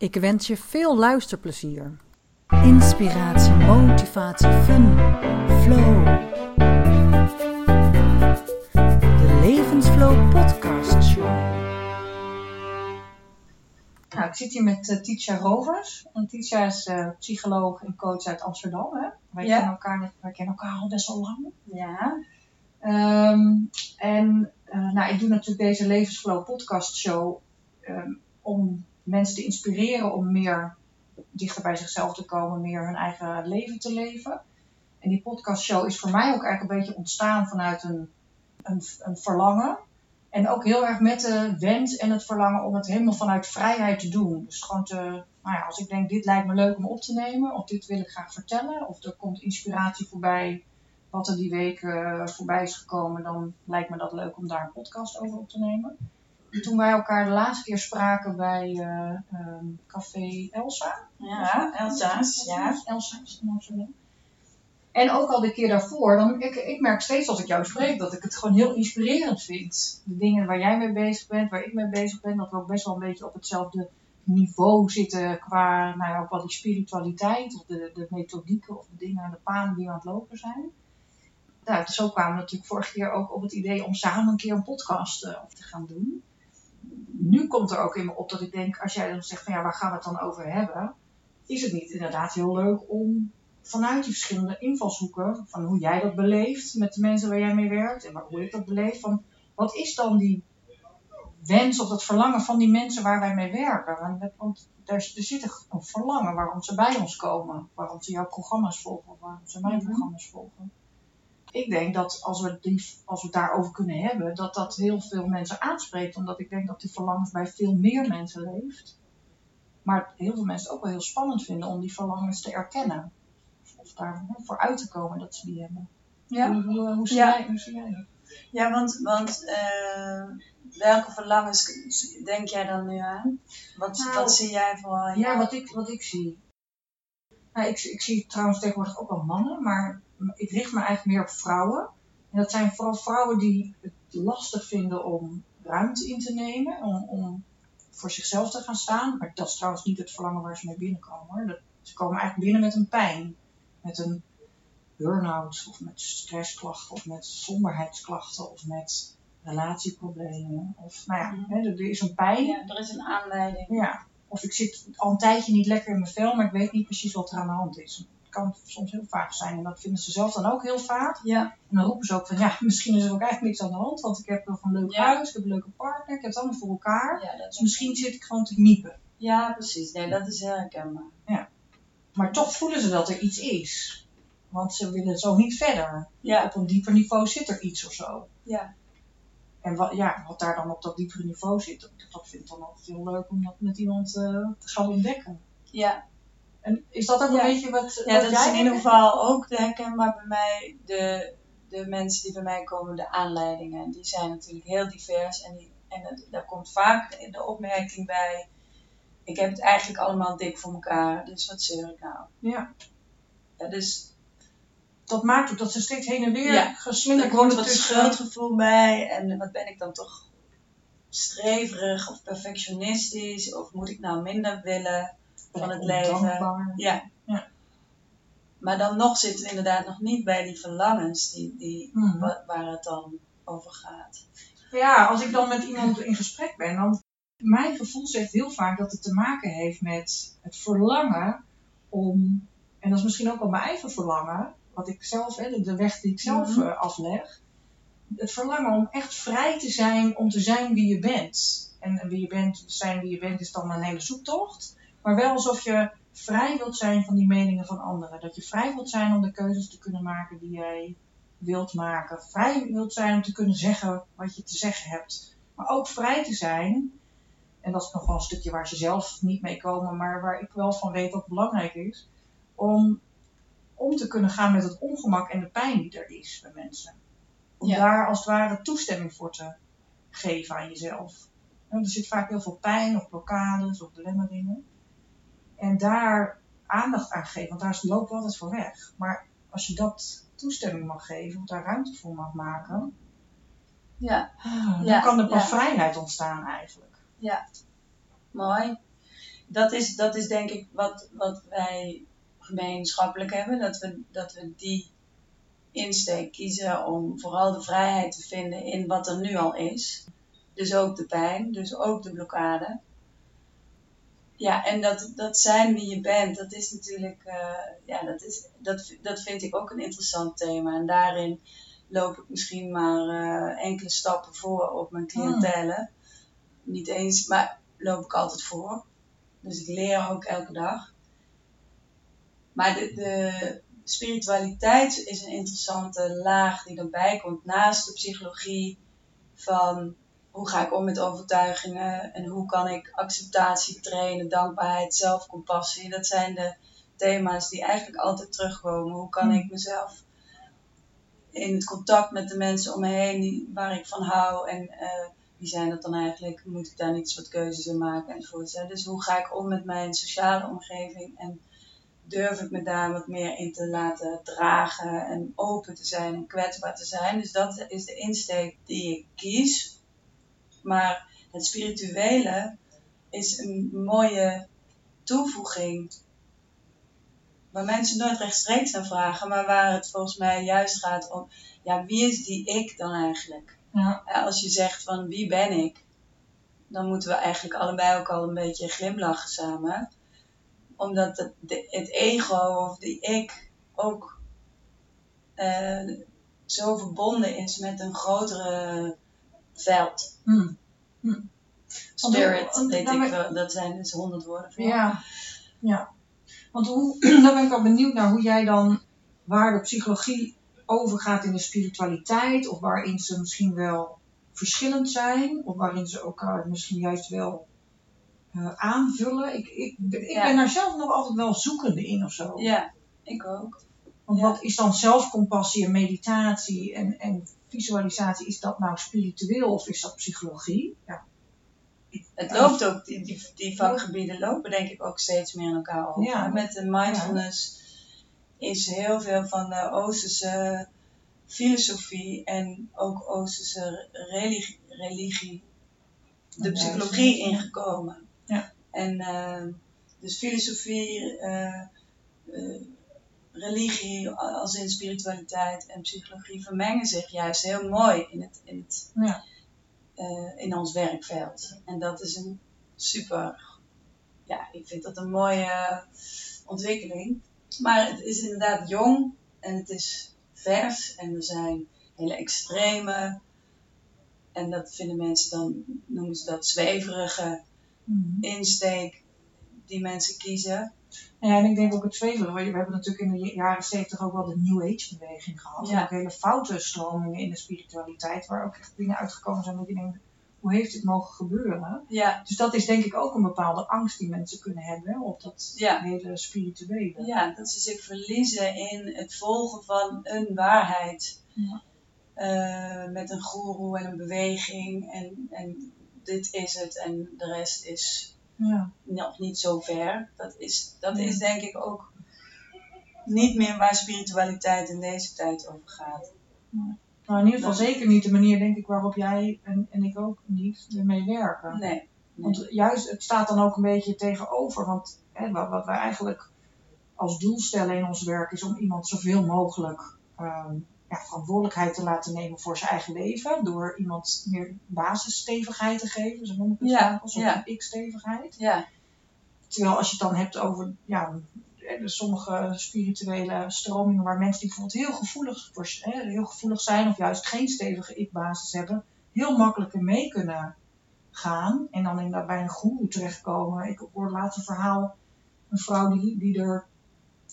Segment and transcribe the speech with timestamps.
[0.00, 1.96] Ik wens je veel luisterplezier.
[2.64, 4.94] Inspiratie, motivatie, fun,
[5.62, 6.04] flow.
[9.20, 11.24] De Levensflow Podcast Show.
[14.14, 16.06] Nou, ik zit hier met uh, Titia Rovers.
[16.12, 18.88] En Titia is uh, psycholoog en coach uit Amsterdam.
[18.96, 19.08] Hè?
[19.30, 19.54] Wij, Ja.
[19.56, 21.52] kennen elkaar, wij kennen elkaar al best wel lang.
[21.64, 22.18] Ja,
[22.80, 23.56] Ehm,
[23.96, 27.40] en eh, nou, ik doe natuurlijk deze Levensflow podcast show
[27.80, 30.76] ehm, om mensen te inspireren om meer
[31.30, 34.40] dichter bij zichzelf te komen, meer hun eigen leven te leven.
[34.98, 38.10] En die podcast show is voor mij ook eigenlijk een beetje ontstaan vanuit een,
[38.62, 39.78] een, een verlangen.
[40.30, 43.98] En ook heel erg met de wens en het verlangen om het helemaal vanuit vrijheid
[43.98, 44.44] te doen.
[44.44, 44.86] Dus gewoon
[45.42, 47.86] nou ja, als ik denk dit lijkt me leuk om op te nemen, of dit
[47.86, 50.64] wil ik graag vertellen, of er komt inspiratie voorbij
[51.10, 54.64] wat er die week eh, voorbij is gekomen, dan lijkt me dat leuk om daar
[54.64, 55.96] een podcast over op te nemen.
[56.62, 61.08] Toen wij elkaar de laatste keer spraken bij eh, ehm, Café Elsa.
[61.16, 62.80] ja, Elsa's, ja.
[62.84, 63.94] Elsa's in Amsterdam.
[64.92, 67.98] En ook al de keer daarvoor, dan, ik, ik merk steeds als ik jou spreek
[67.98, 70.02] dat ik het gewoon heel inspirerend vind.
[70.04, 72.66] De dingen waar jij mee bezig bent, waar ik mee bezig ben, dat we ook
[72.66, 73.88] best wel een beetje op hetzelfde
[74.24, 78.96] niveau zitten qua, nou ja, ook wel die spiritualiteit of de, de methodieken of de
[79.06, 80.70] dingen, de paden die we aan het lopen zijn.
[81.64, 84.52] Nou, zo kwamen we natuurlijk vorige keer ook op het idee om samen een keer
[84.52, 86.22] een podcast eh, te gaan doen.
[87.12, 89.52] Nu komt er ook in me op dat ik denk, als jij dan zegt van
[89.54, 90.94] ja, waar gaan we het dan over hebben?
[91.46, 93.32] Is het niet inderdaad heel leuk om
[93.62, 97.68] vanuit die verschillende invalshoeken, van hoe jij dat beleeft met de mensen waar jij mee
[97.68, 99.22] werkt en hoe ik dat beleef, van
[99.54, 100.42] wat is dan die
[101.46, 104.32] wens of dat verlangen van die mensen waar wij mee werken?
[104.36, 108.82] Want, er, er zit een- verlangen waarom ze bij ons komen, waarom ze jouw programma's
[108.82, 109.84] volgen, waarom ze mijn Mhm.
[109.86, 110.70] programma's volgen.
[111.50, 115.00] Ik denk dat als we, die, als we het daarover kunnen hebben, dat dat heel
[115.00, 118.98] veel mensen aanspreekt, omdat ik denk dat die verlangens bij veel meer mensen leeft.
[119.82, 123.12] Maar heel veel mensen het ook wel heel spannend vinden om die verlangens te erkennen.
[123.62, 125.88] Of, of daar voor uit te komen dat ze die hebben.
[126.26, 127.38] Ja, Hoe, hoe, hoe zie, Ja.
[127.38, 128.06] jij, hoe zie jij dat?
[128.50, 130.24] ja want, want eh,
[130.78, 131.64] welke verlangens
[132.24, 133.40] denk jij dan nu aan?
[133.76, 135.38] Wat, Nou, wat zie jij vooral Ja, jou?
[135.38, 136.38] wat ik, wat ik zie.
[137.60, 140.00] Nou, ik, ik zie trouwens tegenwoordig ook wel mannen, maar
[140.34, 141.88] ik richt me eigenlijk meer op vrouwen.
[142.30, 147.04] En dat zijn vooral vrouwen die het lastig vinden om ruimte in te nemen, om,
[147.08, 147.44] om
[147.90, 149.18] voor zichzelf te gaan staan.
[149.18, 151.26] Maar dat is trouwens niet het verlangen waar ze mee binnenkomen.
[151.28, 151.46] Hoor.
[151.46, 153.36] Dat, ze komen eigenlijk binnen met een pijn,
[153.80, 154.22] met een
[154.96, 160.74] burn-out, of met stressklachten, of met somberheidsklachten, of met relatieproblemen.
[160.76, 161.52] Of nou ja, Mhm.
[161.52, 162.46] hè, er, er is een pijn.
[162.46, 163.66] Ja, er is een aanleiding.
[163.68, 166.72] Ja, of ik zit al een tijdje niet lekker in mijn vel, maar ik weet
[166.72, 167.96] niet precies wat er aan de hand is.
[167.96, 171.20] Het kan soms heel vaag zijn en dat vinden ze zelf dan ook heel vaag.
[171.24, 173.78] Ja, En dan roepen ze ook van, ja, misschien is er ook eigenlijk niks aan
[173.78, 175.04] de hand, want ik heb nog een leuk Ja.
[175.14, 177.22] huis, ik heb een leuke partner, ik heb het allemaal voor elkaar.
[177.24, 178.98] ja, dat Dus misschien zit ik gewoon te kniepen.
[179.16, 179.92] ja, precies.
[179.92, 181.48] Nee, dat is heel herkenbaar.
[182.12, 184.06] Maar toch voelen ze dat er iets is.
[184.48, 186.08] Want ze willen zo niet verder.
[186.20, 188.26] Ja, Op een dieper niveau zit er iets of zo.
[188.42, 188.74] ja.
[189.60, 192.48] En wat, ja, wat daar dan op dat diepere niveau zit, dat, dat vind ik
[192.48, 194.22] dan altijd heel leuk om dat met iemand eh,
[194.58, 195.40] te gaan ontdekken.
[195.62, 196.04] Ja,
[196.60, 197.40] En is dat ook Ja.
[197.40, 200.76] een beetje wat, ja wat dat is in ieder geval ook de herkenbaar bij mij.
[200.84, 201.34] De,
[201.68, 205.42] de mensen die bij mij komen, de aanleidingen, die zijn natuurlijk heel divers.
[205.42, 208.48] En, die, en het- daar komt vaak de opmerking bij,
[209.24, 212.16] ik heb het eigenlijk allemaal dik voor elkaar, dus wat zeur ik nou?
[212.38, 212.72] Ja.
[213.58, 214.14] Ja, dus
[215.10, 216.72] dat maakt ook dat ze steeds heen en weer Ja.
[216.74, 220.28] geslingerd er komt worden wat schuldgevoel bij en wat ben ik dan toch
[221.08, 225.16] streverig of perfectionistisch of moet ik nou minder willen
[225.52, 226.72] van het leven?
[226.76, 227.02] Ja.
[227.24, 227.48] Ja.
[228.58, 232.18] Maar dan nog zitten we inderdaad nog niet bij die verlangens die, die, Mhm.
[232.18, 233.12] wa- waar het dan
[233.44, 234.26] over gaat.
[234.70, 237.02] Ja, als ik dan met iemand in gesprek ben, dan...
[237.36, 241.44] Mijn gevoel zegt heel vaak dat het te maken heeft met het verlangen
[241.88, 242.48] om...
[242.78, 245.76] En dat is misschien ook wel mijn eigen verlangen, wat ik zelf, hè, de- de
[245.76, 246.66] weg die ik zelf Mhm.
[246.66, 247.40] eh, afleg.
[248.16, 251.68] Het verlangen om echt vrij te zijn, om te zijn wie je bent.
[251.80, 254.76] En, en wie je bent, zijn wie je bent, is dan een hele zoektocht.
[255.02, 258.20] Maar wel alsof je vrij wilt zijn van die meningen van anderen.
[258.20, 260.96] Dat je vrij wilt zijn om de keuzes te kunnen maken die jij
[261.38, 262.22] wilt maken.
[262.22, 265.36] Vrij wilt zijn om te kunnen zeggen wat je te zeggen hebt.
[265.54, 266.92] Maar ook vrij te zijn
[267.60, 270.40] En dat is nog wel een stukje waar ze zelf niet mee komen, maar waar
[270.40, 272.08] ik wel van weet dat het belangrijk is.
[272.54, 273.00] Om
[273.80, 276.94] om te kunnen gaan met het ongemak en de pijn die er is bij mensen.
[277.58, 277.76] Om Ja.
[277.76, 279.54] daar als het ware toestemming voor te
[280.10, 281.28] geven aan jezelf.
[281.68, 284.64] En er zit vaak heel veel pijn of blokkades of belemmeringen.
[285.56, 288.92] En daar aandacht aan geven, want daar we altijd voor weg.
[288.96, 292.96] Maar als je dat toestemming mag geven, of daar ruimte voor mag maken,
[293.96, 295.56] Ja, ah, dan Ja, kan er pas ja.
[295.58, 296.98] vrijheid ontstaan eigenlijk.
[298.30, 298.78] mooi.
[299.46, 302.04] Dat is, dat is denk ik wat, wat wij
[302.50, 303.58] gemeenschappelijk hebben.
[303.58, 304.90] Dat we, dat we die
[305.72, 310.04] insteek kiezen om vooral de vrijheid te vinden in wat er nu al is.
[310.54, 312.80] Dus ook de pijn, dus ook de blokkade.
[314.36, 317.54] Ja, en dat, dat zijn wie je bent, dat is natuurlijk, eh,
[317.84, 320.74] ja, dat, is, dat, dat vind ik ook een interessant thema.
[320.74, 321.40] En daarin
[321.88, 325.88] loop ik misschien maar eh, enkele stappen voor op mijn cliëntele.
[326.62, 328.84] Niet eens, maar loop ik altijd voor.
[329.40, 330.92] Dus ik leer ook elke dag.
[332.60, 337.44] Maar de, spiritualiteit is een interessante laag die erbij komt.
[337.44, 338.78] Naast de psychologie
[339.34, 339.94] van
[340.30, 345.90] hoe ga ik om met overtuigingen en hoe kan ik acceptatie trainen, dankbaarheid, zelfcompassie.
[345.90, 346.54] Dat zijn de
[346.96, 348.94] thema's die eigenlijk altijd terugkomen.
[348.94, 350.04] Hoe kan ik mezelf
[351.30, 354.68] in het contact met de mensen om me heen die, waar ik van hou en
[354.68, 356.42] eh, wie zijn dat dan eigenlijk?
[356.44, 358.68] Moet ik daar niet wat keuzes in maken enzovoort.
[358.68, 361.40] Dus hoe ga ik om met mijn sociale omgeving en
[362.10, 366.26] durf ik me daar wat meer in te laten dragen en open te zijn en
[366.26, 367.20] kwetsbaar te zijn.
[367.20, 369.78] Dus dat is de insteek die ik kies.
[370.62, 372.56] Maar het spirituele
[373.10, 374.46] is een mooie
[375.02, 375.94] toevoeging.
[377.50, 381.28] Waar mensen nooit rechtstreeks naar vragen, maar waar het volgens mij juist gaat om,
[381.62, 383.56] ja, wie is die ik dan eigenlijk?
[383.72, 384.02] Ja.
[384.24, 385.84] Als je zegt van wie ben ik,
[386.66, 389.90] dan moeten we eigenlijk allebei ook al een beetje glimlachen samen.
[390.80, 394.18] Omdat het, de- het ego of die ik ook
[395.34, 395.90] eh,
[396.46, 398.96] zo verbonden is met een grotere
[399.54, 400.18] veld.
[400.24, 400.48] Hm.
[401.00, 401.20] Hm.
[401.94, 403.34] Spirit, Want- weet ik wel.
[403.34, 404.64] Dat zijn dus honderd woorden voor.
[404.64, 405.02] Ja,
[405.58, 405.90] ja.
[406.52, 408.80] Want hoe, dan ben ik wel benieuwd naar hoe jij dan,
[409.24, 410.36] waar de psychologie
[410.66, 413.98] overgaat in de spiritualiteit, of waarin ze misschien wel
[414.32, 417.46] verschillend zijn, of waarin ze elkaar misschien juist wel
[418.32, 419.34] eh, aanvullen.
[419.34, 420.22] Ik, ik, ben- ik Ja.
[420.22, 422.40] ben daar zelf nog altijd wel zoekende in of zo.
[422.40, 422.72] Ja,
[423.02, 423.62] ik ook.
[424.04, 424.24] Want ja.
[424.24, 428.26] wat is dan zelfcompassie en meditatie en, en visualisatie?
[428.26, 430.76] Is dat nou spiritueel of is dat psychologie?
[430.86, 431.04] Ja.
[432.14, 436.02] Het loopt ook, die, die, vakgebieden lopen denk ik ook steeds meer in elkaar over.
[436.02, 436.28] Ja.
[436.28, 437.62] Met de mindfulness
[438.38, 440.68] is heel veel van de Oosterse
[441.26, 445.42] filosofie en ook Oosterse religie, religie
[446.36, 448.08] de psychologie ingekomen.
[448.70, 449.00] En
[450.00, 451.60] dus filosofie, eh,
[452.32, 452.60] eh,
[453.32, 458.90] religie als in spiritualiteit en psychologie vermengen zich juist heel mooi in, het, in, het,
[458.94, 459.24] Ja.
[460.36, 461.56] in ons werkveld.
[461.64, 462.40] En dat is een
[462.76, 463.42] super,
[464.24, 465.84] ja, ik vind dat een mooie
[466.46, 467.20] ontwikkeling.
[467.58, 473.20] Maar het is inderdaad jong en het is vers en er zijn hele extreme.
[474.32, 477.42] En dat vinden mensen dan, noemen ze dat zweverige
[477.90, 478.22] Mhm.
[478.24, 479.02] insteek
[479.66, 480.72] die mensen kiezen.
[481.20, 482.34] Ja, en ik denk ook het zweven.
[482.34, 485.68] We hebben natuurlijk in de jaren zeventig ook wel de New Age beweging gehad.
[485.68, 485.76] Ja.
[485.76, 489.68] En ook hele foute stromingen in de spiritualiteit, waar ook echt dingen uitgekomen zijn dat
[489.68, 489.98] je denkt,
[490.40, 491.84] hoe heeft dit mogen gebeuren?
[491.88, 495.20] Ja, Dus dat is denk ik ook een bepaalde angst die mensen kunnen hebben op
[495.20, 495.82] dat ja.
[495.82, 497.04] hele spirituele.
[497.04, 501.22] Ja, dat ze zich verliezen in het volgen van een waarheid.
[501.34, 501.62] Ja.
[502.14, 504.92] Eh, met een goeroe en een beweging.
[504.92, 505.72] En, en
[506.10, 508.70] dit is het en de rest is Ja.
[508.82, 510.10] nog niet zo ver.
[510.16, 511.02] Dat is, dat Ja.
[511.04, 511.92] is denk ik ook
[513.04, 516.12] niet meer waar spiritualiteit in deze tijd over gaat.
[517.06, 519.98] Nou, in ieder geval zeker niet de manier, denk ik, waarop jij en, en ik
[519.98, 521.58] ook niet ermee werken.
[521.58, 521.88] Nee.
[522.14, 524.66] Want juist, het staat dan ook een beetje tegenover.
[524.66, 526.30] Want hè, wat, wat wij eigenlijk
[526.94, 530.54] als doel stellen in ons werk is om iemand zoveel mogelijk ehm,
[530.90, 533.44] ja, verantwoordelijkheid te laten nemen voor zijn eigen leven.
[533.44, 537.42] Door iemand meer basisstevigheid te geven, zo noem ik het Ja, als ja.
[537.44, 538.34] een x-stevigheid.
[538.38, 538.66] Ja,
[539.50, 541.20] Terwijl als je het dan hebt over ja,
[541.56, 546.88] de sommige spirituele stromingen waar mensen die bijvoorbeeld heel gevoelig, voor, hè, heel gevoelig zijn
[546.88, 550.54] of juist geen stevige ik-basis hebben, heel makkelijk in mee kunnen
[551.10, 553.68] gaan en dan inderdaad bij een goeroe terechtkomen.
[553.68, 554.96] Ik hoorde laatst een verhaal,
[555.48, 556.66] een vrouw die, die er,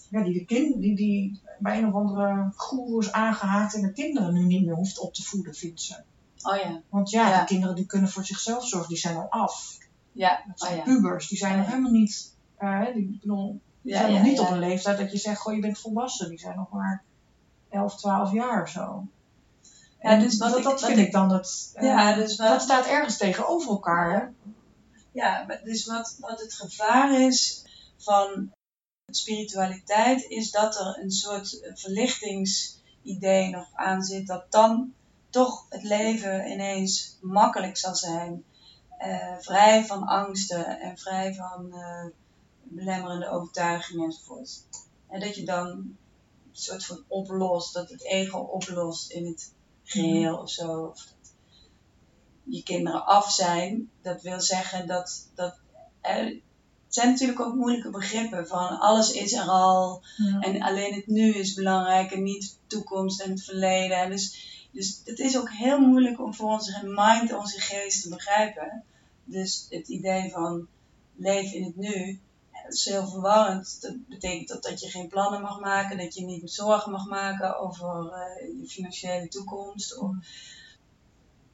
[0.10, 3.92] ja, die de kind, die, die bij een of andere goeroe is aangehaakt en de
[3.94, 5.96] kinderen nu niet meer hoeft op te voeden, vindt ze.
[6.42, 6.82] oh ja.
[6.90, 7.40] Want ja, Ja.
[7.40, 9.78] de kinderen die kunnen voor zichzelf zorgen, die zijn al af.
[10.12, 10.84] Ja, Dat oh zijn ja.
[10.84, 11.72] pubers, die zijn nog Ja.
[11.72, 15.18] helemaal niet, hè, die, bedoel, die Ja, zijn nog niet op een leeftijd dat je
[15.18, 16.30] zegt, goh, je bent volwassen.
[16.30, 17.04] Die zijn nog maar
[17.70, 19.06] 11, 12 jaar of zo.
[20.02, 22.36] Ja, En dus wat dat, ik- dat vind ik- ik dan, dat, eh, Ja, dus
[22.36, 24.14] wat- dat staat ergens tegenover elkaar.
[24.20, 24.50] Hè?
[25.12, 27.66] Ja, dus wat, wat het gevaar is
[27.98, 28.52] van
[29.12, 34.94] spiritualiteit, is dat er een soort verlichtingsidee nog aan zit, dat dan
[35.30, 38.44] toch het leven ineens makkelijk zal zijn.
[38.98, 42.06] Eh, vrij van angsten en vrij van eh,
[42.64, 44.64] belemmerende overtuigingen enzovoort.
[45.08, 45.98] En dat je dan een
[46.52, 50.84] soort van oplost, dat het ego oplost in het geheel of zo.
[50.84, 51.36] Of dat
[52.44, 55.60] je kinderen af zijn, dat wil zeggen dat, dat
[56.98, 60.40] zijn natuurlijk ook moeilijke begrippen van alles is er al Ja.
[60.40, 63.98] en alleen het nu is belangrijk en niet de toekomst en het verleden.
[63.98, 64.26] En dus,
[64.72, 68.84] dus het is ook heel moeilijk om voor onze mind, onze geest te begrijpen.
[69.24, 70.68] Dus het idee van
[71.16, 72.20] leef in het nu,
[72.64, 73.82] dat is heel verwarrend.
[73.82, 77.60] Dat betekent dat, dat je geen plannen mag maken, dat je niet zorgen mag maken
[77.60, 79.98] over eh, je financiële toekomst.
[79.98, 80.12] Of,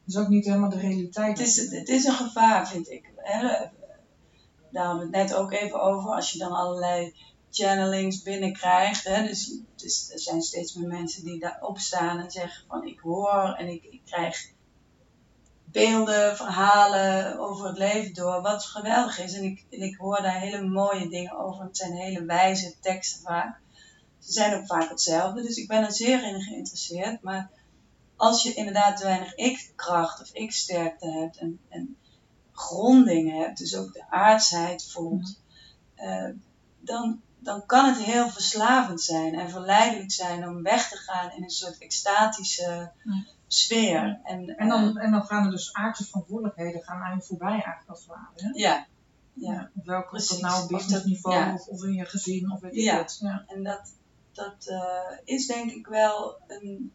[0.05, 1.38] Dat is ook niet helemaal de realiteit.
[1.38, 3.12] het, is, het is een gevaar, vind ik.
[4.74, 6.15] Daar hadden we het net ook even over.
[6.15, 7.13] Als je dan allerlei
[7.51, 9.03] channelings binnenkrijgt.
[9.03, 9.27] Hè?
[9.27, 13.53] Dus, dus er zijn steeds meer mensen die daar opstaan en zeggen van ik hoor
[13.58, 14.51] en ik, ik krijg
[15.65, 18.42] beelden, verhalen over het leven door.
[18.42, 19.34] Wat geweldig is.
[19.34, 21.63] En ik, en ik hoor daar hele mooie dingen over.
[21.63, 23.60] Het zijn hele wijze teksten vaak.
[24.20, 25.42] Ze zijn ook vaak hetzelfde.
[25.42, 27.22] Dus ik ben er zeer in geïnteresseerd.
[27.22, 27.50] Maar
[28.15, 31.98] als je inderdaad te weinig ik-kracht of ik-sterkte hebt en, en
[32.53, 35.39] gronding hebt, dus ook de aardsheid voelt,
[35.95, 36.29] eh,
[36.79, 41.43] dan, dan kan het heel verslavend zijn en verleidelijk zijn om weg te gaan in
[41.43, 42.91] een soort extatische
[43.48, 44.19] sfeer.
[44.24, 47.89] En, En dan, en dan gaan er dus aardse verantwoordelijkheden gaan aan je voorbij eigenlijk
[47.89, 48.29] als het ware.
[48.36, 48.86] eh, ja,
[49.33, 49.69] ja.
[49.75, 50.29] Of welke, of Precies.
[50.29, 51.53] dat nou op businessniveau ja.
[51.53, 52.98] of, of in je gezin of weet ik Ja.
[52.98, 53.17] wat.
[53.22, 53.43] Ja.
[53.48, 53.93] En dat,
[54.31, 56.91] dat eh, is denk ik wel een.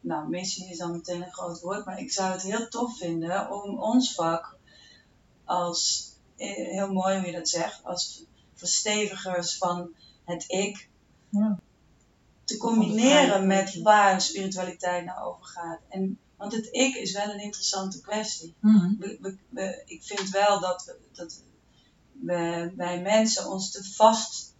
[0.00, 3.50] Nou, missie is dan meteen een groot woord, maar ik zou het heel tof vinden
[3.50, 4.56] om ons vak
[5.52, 9.94] als, eh, heel mooi hoe je dat zegt, als verstevigers van
[10.24, 10.88] het ik,
[11.28, 11.58] Ja.
[12.44, 15.80] te combineren met waar spiritualiteit nou over gaat.
[15.88, 18.54] En, want het ik is wel een interessante kwestie.
[18.60, 18.94] Mhm.
[18.98, 21.42] We, we, we- ik vind wel dat, we, dat
[22.12, 24.54] we, wij mensen ons te vast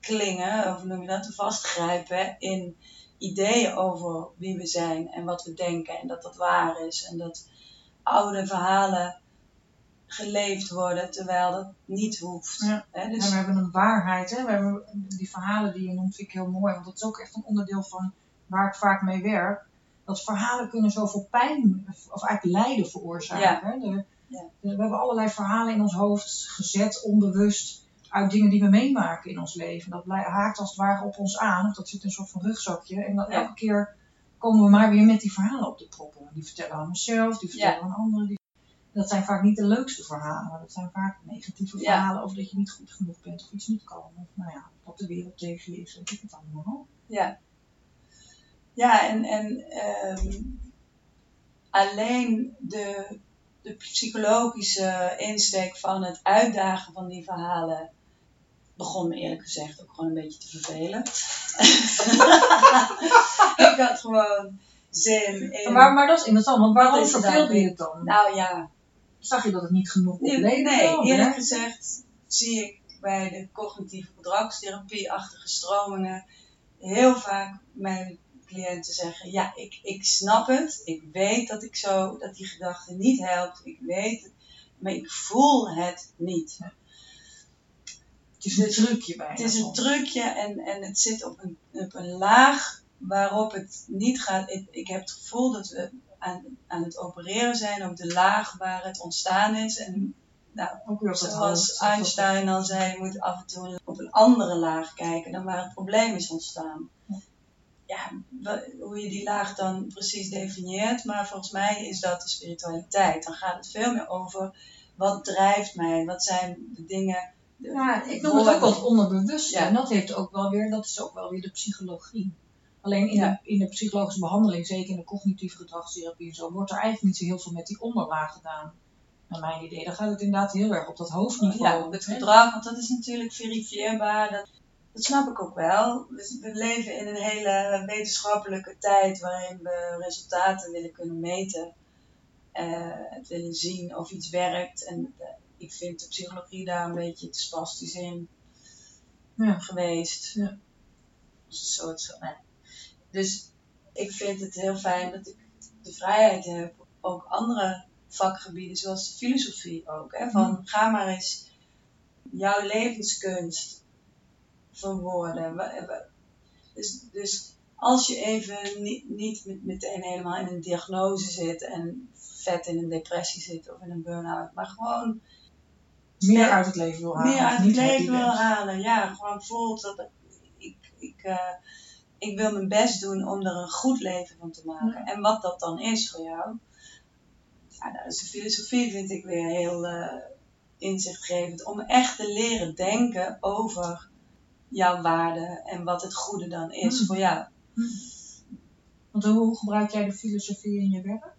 [0.00, 2.76] klingen, of noem je dat, te vastgrijpen in
[3.18, 7.18] ideeën over wie we zijn en wat we denken en dat dat waar is en
[7.18, 7.48] dat
[8.02, 9.20] oude verhalen
[10.14, 12.60] geleefd worden terwijl dat niet hoeft.
[12.60, 12.84] Ja.
[12.90, 14.44] Hè, En dus, we hebben een waarheid, hè?
[14.44, 16.72] We hebben die verhalen die je noemt, vind ik heel mooi.
[16.72, 18.12] Want dat is ook echt een onderdeel van
[18.46, 19.66] waar ik vaak mee werk.
[20.04, 23.42] Dat verhalen kunnen zoveel pijn, of eigenlijk lijden veroorzaken.
[23.80, 24.42] De- Ja.
[24.60, 29.38] we hebben allerlei verhalen in ons hoofd gezet, onbewust, uit dingen die we meemaken in
[29.40, 29.90] ons leven.
[29.90, 32.40] Dat haakt als het ware op ons aan, of dat zit in een soort van
[32.42, 33.04] rugzakje.
[33.04, 33.94] En dan elke keer
[34.38, 36.28] komen we maar weer met die verhalen op de proppen.
[36.34, 38.26] Die vertellen aan onszelf, die vertellen aan anderen.
[38.28, 38.38] Die...
[38.94, 41.84] Dat zijn vaak niet de leukste verhalen, maar dat zijn vaak negatieve Ja.
[41.84, 43.98] verhalen over dat je niet goed genoeg bent of iets niet kan.
[44.16, 46.86] Of nou ja, dat de wereld tegen je is, weet ik het allemaal.
[47.06, 47.38] ja.
[48.72, 50.42] Ja, en, en ehm,
[51.70, 53.18] alleen de,
[53.62, 57.90] de psychologische insteek van het uitdagen van die verhalen
[58.76, 61.02] begon me eerlijk gezegd ook gewoon een beetje te vervelen.
[63.72, 64.58] ik had gewoon
[64.90, 65.72] zin in.
[65.72, 68.04] Maar, maar dat is interessant, want waarom Wat er verveelde je het dan?
[68.04, 68.70] Nou ja,
[69.26, 70.70] Zag je dat het niet genoeg nee, opleverde?
[70.70, 76.24] nee, of, eerlijk gezegd zie ik bij de cognitieve gedragstherapie-achtige stromingen
[76.78, 80.82] heel vaak mijn cliënten zeggen: Ja, ik, ik snap het.
[80.84, 83.60] Ik weet dat ik zo, dat die gedachte niet helpt.
[83.64, 84.32] Ik weet het,
[84.78, 86.58] maar ik voel het niet.
[88.34, 91.58] Het is een trucje bij Het is een trucje en, en het zit op een,
[91.72, 94.50] op een laag waarop het niet gaat.
[94.50, 98.58] Ik, ik heb het gevoel dat we aan, aan het opereren zijn op de laag
[98.58, 99.78] waar het ontstaan is.
[99.78, 100.14] En
[100.52, 101.76] nou, Ook zoals.
[101.76, 105.62] Einstein al zei, je moet af en toe op een andere laag kijken dan waar
[105.64, 106.88] het probleem is ontstaan.
[107.86, 108.10] Ja.
[108.80, 113.24] Hoe je die laag dan precies definieert, maar volgens mij is dat de spiritualiteit.
[113.24, 114.56] Dan gaat het veel meer over
[114.94, 117.32] wat drijft mij, wat zijn de dingen.
[117.56, 119.58] de Ja, ik noem het ook wel het onderbewuste.
[119.58, 119.66] Ja.
[119.66, 122.34] En dat heeft ook wel weer, dat is ook wel weer de psychologie.
[122.84, 123.40] Alleen in, Ja.
[123.42, 127.04] de, in de psychologische behandeling, zeker in de cognitieve gedragstherapie en zo, wordt er eigenlijk
[127.06, 128.72] niet zo heel veel met die onderlaag gedaan.
[129.28, 129.84] Naar mijn idee.
[129.84, 131.78] Dan gaat het inderdaad heel erg op dat hoofdniveau.
[131.78, 134.30] Ja, op het gedrag, want dat is natuurlijk verifieerbaar.
[134.30, 134.50] Dat,
[134.92, 136.06] dat snap ik ook wel.
[136.08, 141.72] We, we leven in een hele wetenschappelijke tijd waarin we resultaten willen kunnen meten.
[142.52, 144.84] het willen zien of iets werkt.
[144.86, 145.26] En eh,
[145.56, 148.28] ik vind de psychologie daar een beetje te spastisch in
[149.34, 149.58] Ja.
[149.58, 150.34] geweest.
[150.34, 150.58] Ja.
[151.48, 152.34] Dus, een soort, zo- nee.
[153.14, 153.50] Dus
[153.92, 155.36] ik vind het heel fijn dat ik
[155.82, 160.16] de vrijheid heb, ook andere vakgebieden, zoals filosofie ook.
[160.18, 161.50] Hè, van ga maar eens
[162.30, 163.82] jouw levenskunst
[164.72, 165.56] verwoorden.
[166.74, 172.08] Dus, dus als je even niet, niet met- meteen helemaal in een diagnose zit en
[172.14, 175.20] vet in een depressie zit of in een burn-out, maar gewoon
[176.18, 177.32] Meer uit het leven wil halen.
[177.32, 178.80] meer uit het leven wil halen.
[178.80, 180.10] Ja, gewoon voelt dat ik,
[180.58, 181.38] ik, ik, eh,
[182.30, 185.04] ik wil mijn best doen om er een goed leven van te maken.
[185.06, 186.56] En wat dat dan is voor jou.
[187.68, 190.12] Ja, nou, dus de filosofie vind ik weer heel eh,
[190.78, 191.64] inzichtgevend.
[191.64, 194.08] Om echt te leren denken over
[194.68, 197.06] jouw waarde en wat het goede dan is Mm.
[197.06, 197.44] voor jou.
[199.10, 201.32] Want hoe gebruik jij de filosofie in je werk?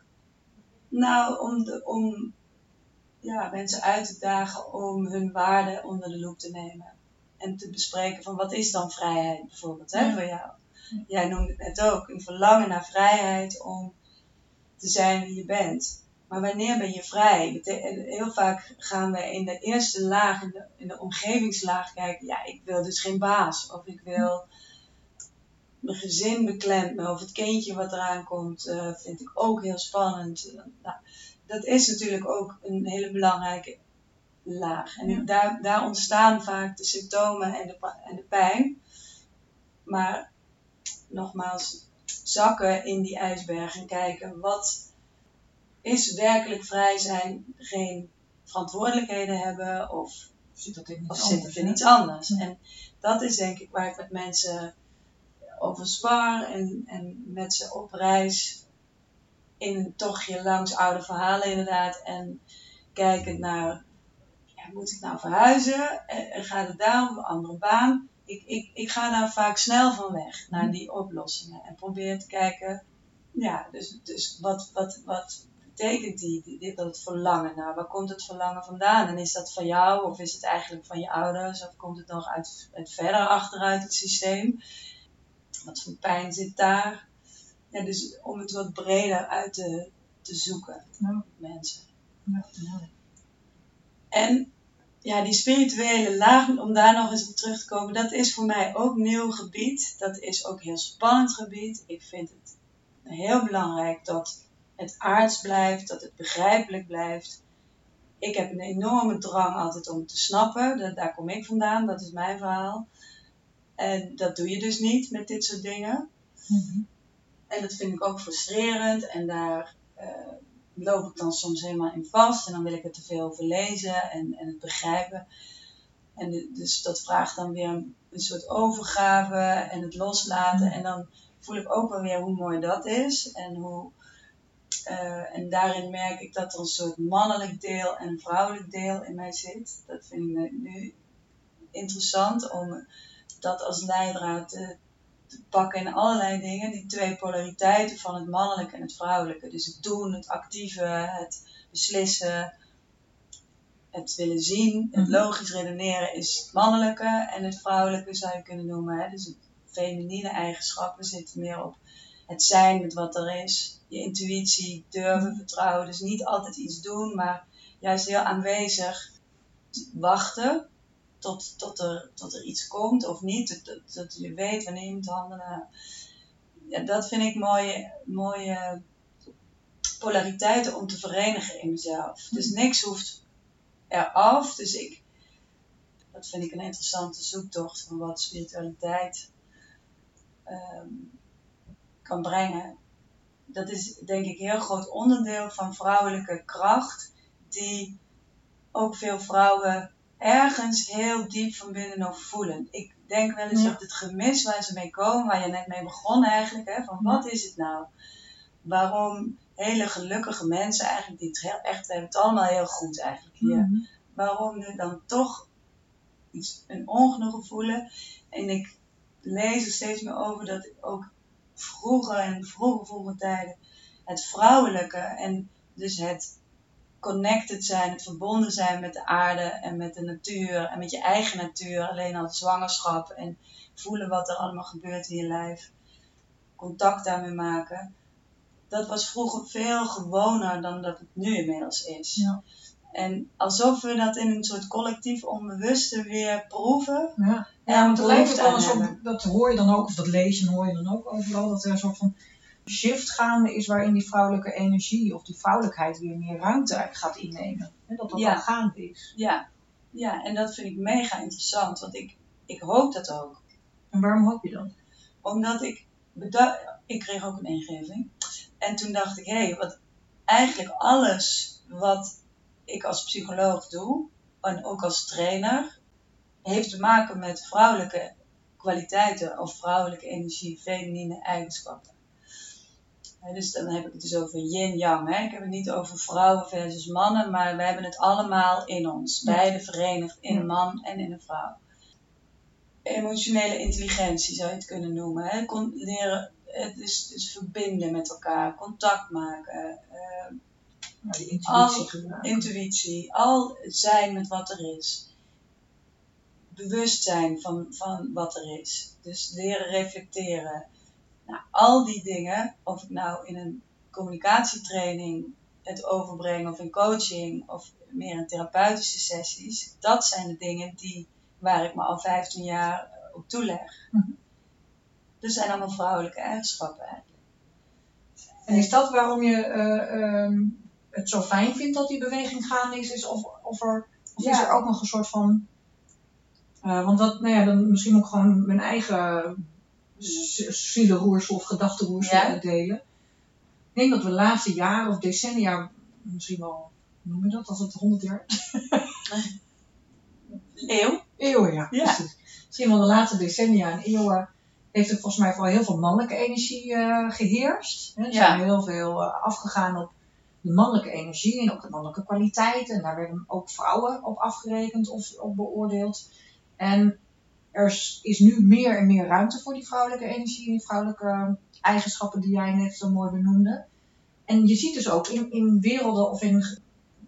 [0.87, 2.33] Nou, om, de, om
[3.19, 6.93] ja, mensen uit te dagen om hun waarde onder de loep te nemen.
[7.37, 10.13] En te bespreken van wat is dan vrijheid bijvoorbeeld hè, Ja.
[10.13, 10.49] voor jou.
[11.07, 13.93] Jij noemde het net ook, een verlangen naar vrijheid om
[14.77, 16.03] te zijn wie je bent.
[16.27, 17.61] Maar wanneer ben je vrij?
[18.05, 22.27] Heel vaak gaan we in de eerste laag, in de, in de omgevingslaag kijken.
[22.27, 23.71] Ja, ik wil dus geen baas.
[23.71, 24.45] Of ik wil
[25.79, 27.09] mijn gezin beklemt me.
[27.11, 30.51] Of het kindje wat eraan komt, eh, vind ik ook heel spannend.
[30.81, 30.95] Nou,
[31.45, 33.77] dat is natuurlijk ook een hele belangrijke
[34.43, 34.97] laag.
[34.97, 35.21] En Ja.
[35.21, 38.81] daar, daar ontstaan vaak de symptomen en de, en de pijn.
[39.83, 40.31] Maar
[41.15, 41.87] nogmaals,
[42.23, 44.93] zakken in die ijsberg en kijken wat
[45.81, 48.09] is werkelijk vrij zijn, geen
[48.43, 50.13] verantwoordelijkheden hebben of,
[50.53, 51.53] Zit dat in iets of anders?
[51.53, 52.27] zit in iets anders.
[52.27, 52.39] Ja.
[52.39, 52.57] En
[52.99, 54.73] dat is denk ik waar ik met mensen
[55.59, 58.65] over spar en, en met ze op reis
[59.57, 62.41] in een tochtje langs oude verhalen inderdaad en
[62.93, 63.83] kijkend naar
[64.45, 68.09] ja, moet ik nou verhuizen en, en gaat het daar om een andere baan?
[68.25, 72.27] Ik, ik, ik ga daar vaak snel van weg naar die oplossingen en probeer te
[72.27, 72.83] kijken,
[73.31, 77.55] ja, dus, dus wat, wat, wat betekent die, die, dat verlangen?
[77.55, 79.07] Nou, waar komt het verlangen vandaan?
[79.07, 82.07] En is dat van jou of is het eigenlijk van je ouders of komt het
[82.07, 84.61] nog uit, uit verder achteruit het systeem?
[85.65, 87.07] Wat voor pijn zit daar?
[87.69, 89.89] Ja, dus om het wat breder uit te,
[90.21, 91.23] te zoeken, Ja.
[91.37, 91.81] mensen.
[92.23, 92.45] Ja.
[94.09, 94.53] En
[95.05, 98.45] ja, die spirituele laag, om daar nog eens op terug te komen, dat is voor
[98.45, 99.95] mij ook nieuw gebied.
[99.97, 101.83] Dat is ook heel spannend gebied.
[101.87, 102.57] Ik vind het
[103.03, 104.41] heel belangrijk dat
[104.75, 107.43] het aards blijft, dat het begrijpelijk blijft.
[108.19, 110.77] Ik heb een enorme drang altijd om te snappen.
[110.77, 112.87] Dat, daar kom ik vandaan, dat is mijn verhaal.
[113.75, 116.09] En dat doe je dus niet met dit soort dingen.
[116.47, 116.79] Mhm.
[117.47, 119.07] En dat vind ik ook frustrerend.
[119.07, 120.07] En daar eh,
[120.75, 122.47] loop ik dan soms helemaal in vast.
[122.47, 125.27] En dan wil ik er te veel over lezen en, en het begrijpen.
[126.15, 130.71] En dus dat vraagt dan weer een, soort overgave en het loslaten.
[130.71, 131.07] En dan
[131.39, 133.31] voel ik ook wel weer hoe mooi dat is.
[133.31, 133.91] En, hoe,
[134.83, 139.03] eh, en daarin merk ik dat er een soort mannelijk deel en een vrouwelijk deel
[139.03, 139.83] in mij zit.
[139.87, 140.95] Dat vind ik nu
[141.71, 142.87] interessant om
[143.39, 144.77] dat als leidraad te,
[145.27, 146.71] te pakken in allerlei dingen.
[146.71, 149.49] Die twee polariteiten van het mannelijke en het vrouwelijke.
[149.49, 150.85] Dus het doen, het actieve,
[151.19, 152.53] het beslissen,
[153.91, 155.11] het willen zien, het Mhm.
[155.11, 157.29] logisch redeneren is het mannelijke.
[157.35, 158.99] En het vrouwelijke zou je kunnen noemen.
[158.99, 159.09] Hè?
[159.09, 159.37] Dus het
[159.71, 161.75] feminine eigenschappen zitten meer op
[162.27, 163.79] het zijn met wat er is.
[163.87, 165.85] Je intuïtie, durven, vertrouwen.
[165.85, 167.45] Dus niet altijd iets doen, maar
[167.79, 169.11] juist heel aanwezig
[169.93, 170.67] wachten
[171.25, 173.65] tot, tot, er, tot er iets komt of niet.
[173.65, 175.67] Dat, dat, je weet wanneer je moet handelen.
[176.69, 178.81] Ja, dat vind ik mooie, mooie
[179.99, 182.27] polariteiten om te verenigen in mezelf.
[182.29, 183.25] Dus niks hoeft
[183.87, 184.55] eraf.
[184.55, 185.01] Dus ik,
[186.11, 189.31] dat vind ik een interessante zoektocht van wat spiritualiteit
[190.43, 190.87] ehm,
[192.01, 192.77] kan brengen.
[193.45, 197.11] Dat is denk ik een heel groot onderdeel van vrouwelijke kracht,
[197.49, 197.99] die
[198.71, 202.67] ook veel vrouwen ergens heel diep van binnen nog voelen.
[202.71, 203.69] Ik denk wel eens Ja.
[203.71, 206.99] dat het gemis waar ze mee komen, waar je net mee begon eigenlijk, hè, van
[207.01, 207.85] wat is het nou?
[208.61, 213.35] Waarom hele gelukkige mensen eigenlijk, die het heel, echt hebben het allemaal heel goed eigenlijk
[213.37, 213.75] hier, Mhm.
[214.13, 215.47] waarom nu dan toch
[216.31, 217.91] iets, een ongenoegen voelen.
[218.29, 218.77] En ik
[219.21, 221.09] lees er steeds meer over dat ook
[221.53, 223.55] vroeger, in vroege, vroege tijden,
[224.05, 226.39] het vrouwelijke en dus het
[227.05, 231.01] connected zijn, het verbonden zijn met de aarde en met de natuur en met je
[231.01, 233.37] eigen natuur, alleen al zwangerschap en
[233.75, 235.71] voelen wat er allemaal gebeurt in je lijf,
[236.55, 237.93] contact daarmee maken.
[238.67, 242.15] dat was vroeger veel gewoner dan dat het nu inmiddels is.
[242.15, 242.43] Ja.
[242.91, 247.11] En alsof we dat in een soort collectief onbewuste weer proeven.
[247.15, 250.39] Ja, ja want lijkt het wel soort, dat hoor je dan ook, of dat lees
[250.39, 252.15] je en hoor je dan ook overal, dat er een soort van
[252.65, 257.71] shift gaande is waarin die vrouwelijke energie of die vrouwelijkheid weer meer ruimte gaat innemen.
[257.87, 258.33] En dat dat Ja.
[258.33, 259.13] al gaande is.
[259.15, 259.49] Ja.
[259.89, 263.41] ja, en dat vind ik mega interessant, want ik, ik hoop dat ook.
[263.89, 264.69] En waarom hoop je dat?
[265.21, 268.09] Omdat ik bedacht, ik kreeg ook een ingeving.
[268.57, 269.79] En toen dacht ik, hé, hey, wat
[270.25, 272.21] eigenlijk alles wat
[272.63, 274.07] ik als psycholoog doe,
[274.41, 275.79] en ook als trainer,
[276.43, 278.13] heeft te maken met vrouwelijke
[278.57, 281.93] kwaliteiten of vrouwelijke energie, feminine eigenschappen.
[283.33, 285.15] Dus dan heb ik het dus over yin-yang.
[285.15, 285.23] hè.
[285.23, 289.21] Ik heb het niet over vrouwen versus mannen, maar we hebben het allemaal in ons.
[289.25, 289.33] Ja.
[289.35, 291.57] Beide verenigd in een man en in een vrouw.
[292.83, 295.23] Emotionele intelligentie zou je het kunnen noemen.
[295.25, 295.45] Hè.
[295.73, 300.35] Leren, het is dus verbinden met elkaar, contact maken, eh,
[301.01, 305.09] Ja, die intuïtie Al- intuïtie, al zijn met wat er is.
[306.49, 308.95] Bewustzijn van, van wat er is.
[309.01, 310.65] Dus leren reflecteren.
[311.25, 313.61] Nou, al die dingen, of ik nou in een
[313.91, 315.25] communicatietraining
[315.63, 321.07] het overbreng of in coaching of meer in therapeutische sessies, dat zijn de dingen die,
[321.39, 323.89] waar ik me al 15 jaar op toeleg.
[323.91, 324.11] Mhm.
[325.19, 327.19] Dat zijn allemaal vrouwelijke eigenschappen eigenlijk.
[328.45, 330.43] En is dat waarom je eh, ehm,
[330.89, 332.91] het zo fijn vindt dat die beweging gaande is?
[332.91, 334.31] is of of, er, of Ja.
[334.31, 335.47] is er ook nog een soort van.
[336.61, 339.47] eh, want dat, nou ja, dan misschien ook gewoon mijn eigen
[339.97, 342.35] zielenroersel of gedachtenroersel Ja.
[342.35, 342.75] delen.
[343.73, 346.71] Ik denk dat we de laatste jaren of decennia, misschien wel,
[347.03, 348.25] hoe noem je dat, als het 100 jaar
[350.55, 351.01] Eeuw?
[351.17, 351.67] Eeuwen, ja.
[351.71, 351.83] Ja.
[351.83, 352.17] Precies.
[352.47, 354.29] Misschien wel de laatste decennia en eeuwen
[354.71, 357.95] heeft er volgens mij vooral heel veel mannelijke energie eh, geheerst.
[357.95, 358.25] Hè, Er Ja.
[358.27, 359.91] zijn heel veel eh, afgegaan op
[360.41, 362.75] de mannelijke energie en ook de mannelijke kwaliteiten.
[362.75, 366.09] En daar werden ook vrouwen op afgerekend of op beoordeeld.
[366.55, 366.99] En
[367.55, 372.21] er is- nu meer en meer ruimte voor die vrouwelijke energie en die vrouwelijke eigenschappen
[372.21, 373.65] die jij net zo mooi benoemde.
[374.25, 376.35] En je ziet dus ook in, in werelden of in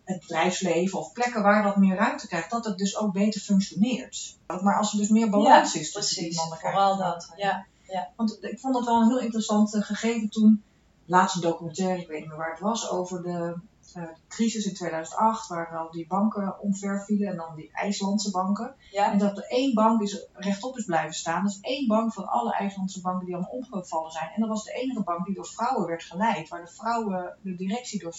[0.03, 4.37] het bedrijfsleven of plekken waar dat meer ruimte krijgt, dat het dus ook beter functioneert.
[4.61, 7.23] Maar als er dus meer balans is tussen die Precies, mannelijkheid vooral dat.
[7.23, 7.65] vrouwelijkheid.
[7.87, 10.63] Ja, Want ik vond dat wel een heel interessant eh, gegeven toen,
[11.05, 13.55] laatste documentaire, ik weet niet meer waar het was, over de
[13.95, 18.75] eh, crisis in 2008, waar al die banken omver vielen en dan die IJslandse banken.
[18.91, 21.43] ja, En dat er één bank is, rechtop is blijven staan.
[21.43, 24.29] Dat is één bank van alle IJslandse banken die allemaal omgevallen zijn.
[24.35, 26.49] En dat was de enige bank die door vrouwen werd geleid.
[26.49, 28.15] Waar de vrouwen, de directie door,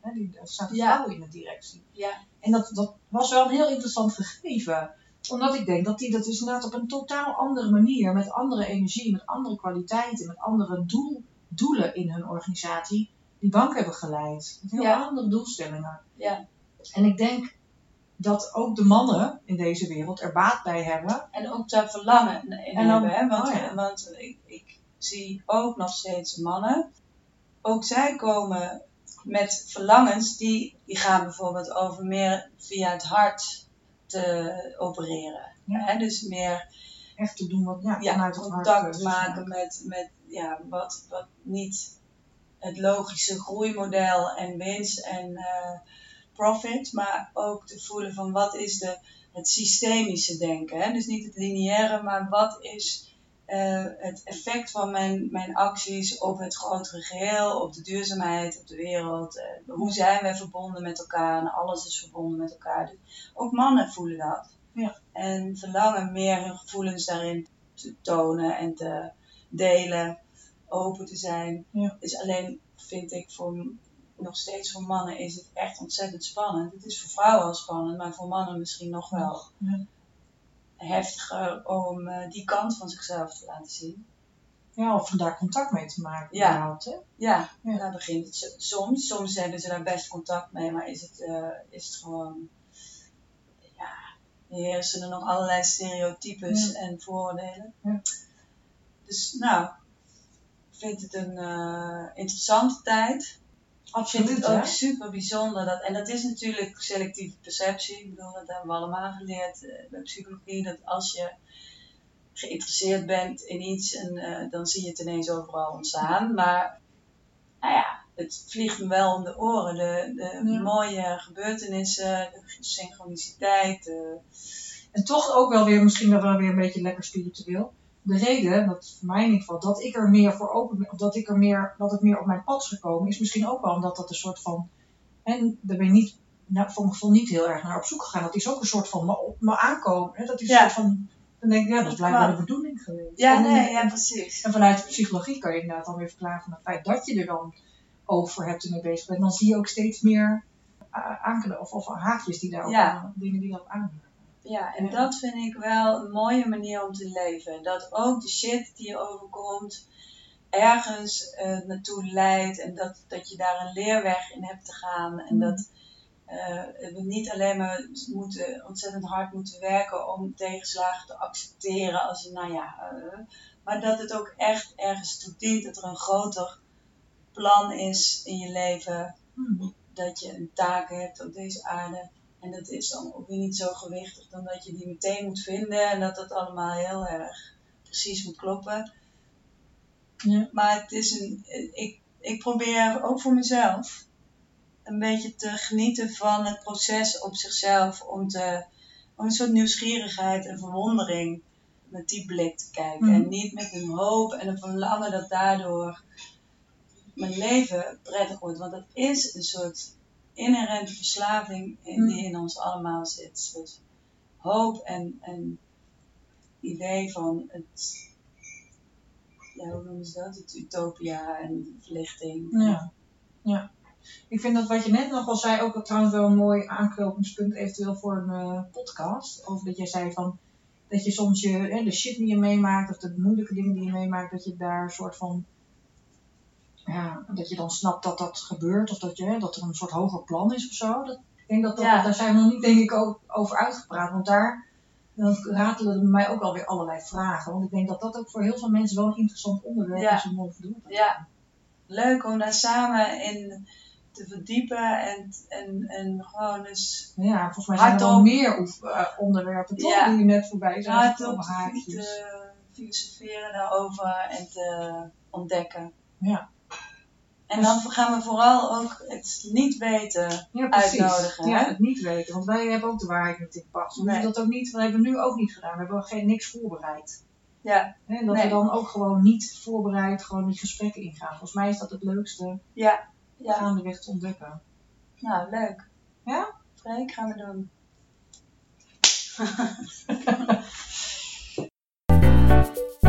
[0.00, 0.86] hè, die, er zaten Ja.
[0.92, 1.82] vrouwen in de directie.
[1.92, 2.10] ja.
[2.40, 4.94] En dat, dat was wel een heel interessant gegeven.
[5.30, 8.66] Omdat ik denk dat die dat is inderdaad op een totaal andere manier, met andere
[8.66, 13.10] energie, met andere kwaliteiten, met andere doel, doelen in hun organisatie,
[13.42, 14.58] die bank hebben geleid.
[14.62, 15.02] Met heel Ja.
[15.02, 16.00] andere doelstellingen.
[16.16, 16.46] Ja.
[16.92, 17.56] En ik denk
[18.16, 21.28] dat ook de mannen in deze wereld er baat bij hebben.
[21.30, 23.10] En ook daar verlangen in En hebben.
[23.10, 23.26] Hè?
[23.26, 23.74] Want, oh ja.
[23.74, 26.92] want ik, ik zie ook nog steeds mannen.
[27.62, 28.82] Ook zij komen
[29.22, 33.68] met verlangens die, die gaan bijvoorbeeld over meer via het hart
[34.06, 35.52] te opereren.
[35.64, 35.78] Ja.
[35.84, 35.98] Hè?
[35.98, 36.70] Dus meer
[37.16, 40.60] Echt te doen wat ja, ja, vanuit het hart contact keuzes maken met, met ja,
[40.68, 42.00] wat, wat niet
[42.62, 45.80] het logische groeimodel en winst en eh,
[46.32, 48.98] profit, maar ook te voelen van wat is de,
[49.32, 50.80] het systemische denken.
[50.80, 50.92] Hè?
[50.92, 56.38] Dus niet het lineaire, maar wat is eh, het effect van mijn, mijn acties op
[56.38, 59.38] het grotere geheel, op de duurzaamheid, op de wereld.
[59.38, 62.86] eh, hoe zijn wij verbonden met elkaar en alles is verbonden met elkaar.
[62.86, 64.48] Dus ook mannen voelen dat.
[64.72, 64.98] Ja.
[65.12, 69.10] En verlangen meer hun gevoelens daarin te tonen en te
[69.48, 70.18] delen,
[70.72, 71.64] open te zijn.
[71.70, 71.96] Ja.
[72.00, 73.66] Dus alleen vind ik voor
[74.16, 76.72] nog steeds voor mannen is het echt ontzettend spannend.
[76.72, 79.84] Het is voor vrouwen al spannend, maar voor mannen misschien nog wel Ja.
[80.76, 84.06] heftiger om eh, die kant van zichzelf te laten zien.
[84.74, 86.36] Ja, of daar contact mee te maken.
[86.38, 86.50] Ja.
[86.50, 86.96] überhaupt, hè?
[87.16, 87.76] Ja, Ja.
[87.78, 89.06] daar begint het so- soms.
[89.06, 92.48] Soms hebben ze daar best contact mee, maar is het, eh, is het gewoon.
[93.76, 93.92] Ja,
[94.48, 96.78] heersen er nog allerlei stereotypes Ja.
[96.78, 97.72] en vooroordelen.
[97.82, 98.00] Ja.
[99.04, 99.70] Dus nou,
[100.82, 103.40] vind het een eh, interessante tijd.
[103.98, 104.56] Ik vind het hè?
[104.58, 105.64] ook super bijzonder.
[105.64, 107.98] Dat, en dat is natuurlijk selectieve perceptie.
[107.98, 110.62] Ik bedoel, dat hebben we allemaal geleerd eh, bij psychologie.
[110.64, 111.30] Dat als je
[112.32, 116.34] geïnteresseerd bent in iets, en, eh, dan zie je het ineens overal ontstaan.
[116.34, 116.80] Maar
[117.60, 119.74] nou ja, het vliegt me wel om de oren.
[119.76, 120.12] De,
[120.44, 120.60] de Ja.
[120.60, 123.84] mooie gebeurtenissen, de synchroniciteit.
[123.84, 124.18] de-
[124.92, 127.72] En toch ook wel weer, misschien wel weer een beetje lekker spiritueel.
[128.02, 130.90] De reden, dat voor mij in ieder geval, dat ik er meer voor open ben,
[130.92, 133.48] of dat, ik er meer, dat het meer op mijn pad is gekomen, is misschien
[133.48, 134.68] ook wel omdat dat een soort van.
[135.22, 138.02] En daar ben ik niet, nou, voor mijn gevoel niet heel erg naar op zoek
[138.02, 138.22] gegaan.
[138.22, 140.10] Dat is ook een soort van me, op me aankomen.
[140.14, 140.24] Hè?
[140.24, 140.64] Dat is Ja.
[140.64, 141.08] een soort van.
[141.38, 143.10] Dan denk ik, ja, dat is blijkbaar de bedoeling geweest.
[143.18, 144.40] Ja, En- nee, ja, precies.
[144.42, 147.20] En vanuit de psychologie kan je inderdaad dan weer verklaren van het feit dat je
[147.20, 147.54] er dan
[148.04, 149.20] over hebt en mee bezig bent.
[149.20, 150.44] Dan zie je ook steeds meer
[150.94, 153.12] uh, aanknop- of, of haakjes die daarop Ja.
[153.14, 154.00] dingen die daarop aanhaken.
[154.42, 154.90] Ja, en Ja.
[154.90, 157.62] dat vind ik wel een mooie manier om te leven.
[157.62, 159.88] Dat ook de shit die je overkomt
[160.50, 165.18] ergens eh, naartoe leidt en dat, dat je daar een leerweg in hebt te gaan.
[165.20, 165.40] En Mm.
[165.40, 165.70] dat
[166.26, 172.22] eh, we niet alleen maar moeten, ontzettend hard moeten werken om tegenslagen te accepteren als
[172.22, 173.18] je, nou ja, eh,
[173.64, 176.58] maar dat het ook echt ergens toe dient, dat er een groter
[177.32, 179.74] plan is in je leven Hmm.
[179.94, 182.10] dat je een taak hebt op deze aarde.
[182.42, 185.42] En dat is dan ook weer niet zo gewichtig dan dat je die meteen moet
[185.42, 188.92] vinden en dat dat allemaal heel erg precies moet kloppen.
[190.16, 190.48] Ja.
[190.52, 194.06] Maar het is een, ik, ik probeer ook voor mezelf
[194.82, 198.02] een beetje te genieten van het proces op zichzelf.
[198.02, 198.64] Om, te,
[199.16, 201.42] om een soort nieuwsgierigheid en verwondering
[201.88, 203.06] met die blik te kijken.
[203.06, 203.14] Mhm.
[203.14, 206.02] En niet met een hoop en een verlangen dat daardoor
[207.14, 208.58] mijn leven prettig wordt.
[208.58, 209.94] Want dat is een soort
[210.34, 213.38] inherente verslaving in- die in ons allemaal zit.
[213.38, 213.80] Soort
[214.36, 215.58] hoop en, en
[216.60, 217.94] idee van het,
[219.54, 220.36] ja, hoe noemen ze dat?
[220.36, 222.46] Het utopia en verlichting.
[222.50, 222.90] Ja.
[223.42, 223.70] ja.
[224.28, 227.54] Ik vind dat wat je net nog al zei ook trouwens wel een mooi aanknopingspunt
[227.54, 229.46] eventueel voor een eh, podcast.
[229.46, 230.38] Over dat jij zei van
[230.88, 233.84] dat je soms je, hè, de shit die je meemaakt of de moeilijke dingen die
[233.84, 235.44] je meemaakt, dat je daar een soort van
[236.84, 239.90] ja, dat je dan snapt dat dat gebeurt of dat, je, dat er een soort
[239.90, 241.04] hoger plan is of zo.
[241.04, 242.02] Dat, ik denk dat, dat Ja.
[242.02, 244.66] daar zijn we nog niet denk ik ook over uitgepraat, want daar
[245.14, 247.52] dan ratelen bij mij ook alweer allerlei vragen.
[247.52, 250.14] Want ik denk dat dat ook voor heel veel mensen wel een interessant onderwerp Ja.
[250.16, 251.26] is om over te Ja,
[251.86, 253.66] leuk om daar samen in
[254.12, 259.06] te verdiepen en, en, en gewoon eens Ja, volgens mij zijn er wel meer eh,
[259.18, 260.16] onderwerpen toch, Ja.
[260.16, 262.40] die net voorbij zijn hardop te
[262.72, 265.92] filosoferen daarover en te ontdekken.
[266.18, 266.48] Ja.
[267.52, 270.48] En dan gaan we vooral ook het niet weten.
[270.52, 271.64] Ja, uitnodigen, Ja, hè?
[271.64, 273.96] het niet weten, want wij hebben ook de waarheid niet in pacht.
[273.96, 274.22] We Nee.
[274.22, 275.72] dat ook niet, dat hebben we nu ook niet gedaan.
[275.72, 277.24] We hebben geen, niks voorbereid.
[277.60, 278.44] Ja, en dat Nee.
[278.44, 281.28] we dan ook gewoon niet voorbereid gewoon die gesprekken ingaan.
[281.30, 283.52] Volgens mij is dat het leukste ja, ja.
[283.54, 284.60] gaandeweg te ontdekken.
[285.18, 285.88] Nou, leuk.
[286.24, 286.50] Ja?
[286.74, 287.70] Freek, gaan we doen.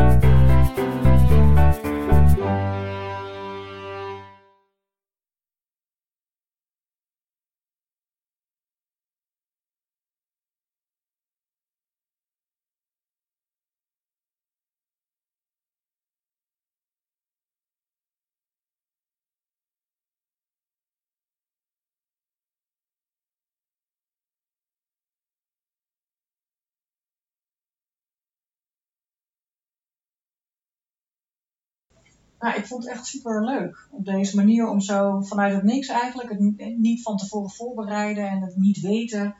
[32.44, 33.86] Nou, ik vond het echt super leuk.
[33.90, 38.28] Op deze manier om zo vanuit het niks eigenlijk, het ni- niet van tevoren voorbereiden
[38.28, 39.34] en het niet weten,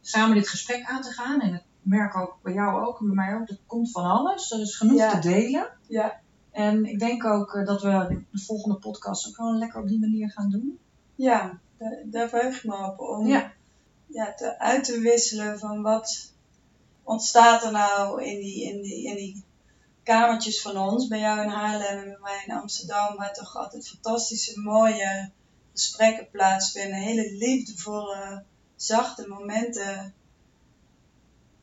[0.00, 1.40] samen dit gesprek aan te gaan.
[1.40, 4.50] En ik merk ook bij jou ook en bij mij ook, er komt van alles.
[4.50, 5.10] Er is genoeg Ja.
[5.20, 5.66] te delen.
[5.86, 6.20] Ja.
[6.50, 10.00] En ik denk ook eh, dat we de volgende podcast ook gewoon lekker op die
[10.00, 10.78] manier gaan doen.
[11.14, 13.00] Ja, daar, daar verheug ik me op.
[13.00, 13.52] Om Ja.
[14.06, 16.32] ja, te, uit te wisselen van wat
[17.02, 19.44] ontstaat er nou in die, in, die, in die
[20.02, 21.06] kamertjes van ons.
[21.08, 23.16] Bij jou in Haarlem en bij mij in Amsterdam.
[23.16, 25.30] Waar toch altijd fantastische, mooie
[25.72, 26.98] gesprekken plaatsvinden.
[26.98, 28.42] Hele liefdevolle,
[28.76, 30.14] zachte momenten.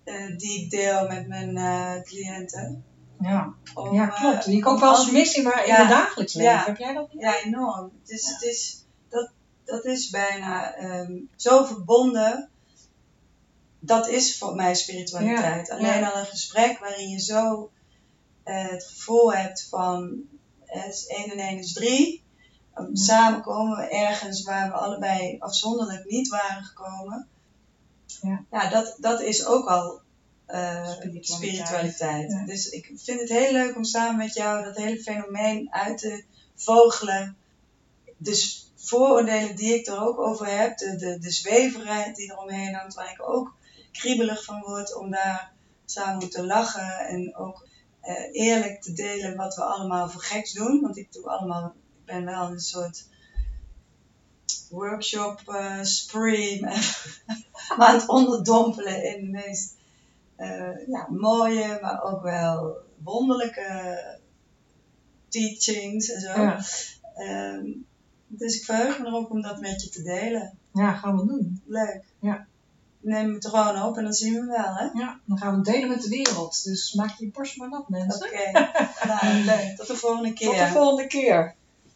[0.04, 2.84] eh, die ik deel met mijn eh, cliënten.
[3.22, 4.46] Ja, Om, ja eh, klopt.
[4.46, 6.52] Die ik ook wel eens die- mis in, mijn dagelijks leven.
[6.52, 6.64] Ja.
[6.66, 7.22] Heb jij dat niet?
[7.22, 7.92] Ja, enorm.
[8.02, 9.30] Het is, het is, dat,
[9.66, 12.50] dat is bijna ehm, zo verbonden.
[13.80, 15.70] Dat is voor mij spiritualiteit.
[15.70, 17.79] Alleen al een gesprek waarin je zo eh,
[18.54, 20.22] het gevoel hebt van
[20.66, 22.24] eh, 1 en 1 is 3.
[22.76, 22.90] Ja.
[22.94, 27.28] Samen komen we ergens waar we allebei afzonderlijk niet waren gekomen.
[28.22, 28.46] Ja.
[28.52, 30.02] Ja, dat, dat is ook al
[30.46, 31.26] eh, Spiritualiteit.
[31.26, 32.32] spiritualiteit.
[32.32, 32.46] Ja.
[32.46, 36.24] Dus ik vind het heel leuk om samen met jou dat hele fenomeen uit te
[36.56, 37.38] vogelen.
[38.18, 42.96] Dus vooroordelen die ik er ook over heb, de, de, de zweverheid die eromheen hangt,
[42.96, 43.56] waar ik ook
[43.92, 45.52] kriebelig van word om daar
[45.86, 47.68] samen te lachen en ook
[48.32, 50.82] eerlijk te delen wat we allemaal voor geks doen.
[50.82, 53.08] Want ik doe allemaal, ik ben wel een soort
[54.70, 56.62] workshop eh, spree,
[57.78, 59.76] maar aan het onderdompelen in de meest
[60.36, 64.00] eh, ja, mooie, maar ook wel wonderlijke
[65.28, 66.42] teachings en zo.
[66.42, 66.60] Ja.
[67.16, 67.66] Ehm,
[68.28, 70.58] dus ik verheug me erop om dat met je te delen.
[70.74, 71.62] ja, gaan we doen.
[71.66, 72.04] Leuk.
[72.20, 72.48] Ja.
[73.10, 75.00] Neem het er gewoon op en dan zien we wel, hè?
[75.00, 76.64] Ja, dan gaan we het delen met de wereld.
[76.64, 78.26] Dus maak je borst maar nat, mensen.
[78.26, 78.52] Oké.
[79.08, 79.76] nou, leuk.
[79.78, 80.48] Tot de volgende keer.
[80.48, 81.56] Tot de volgende keer.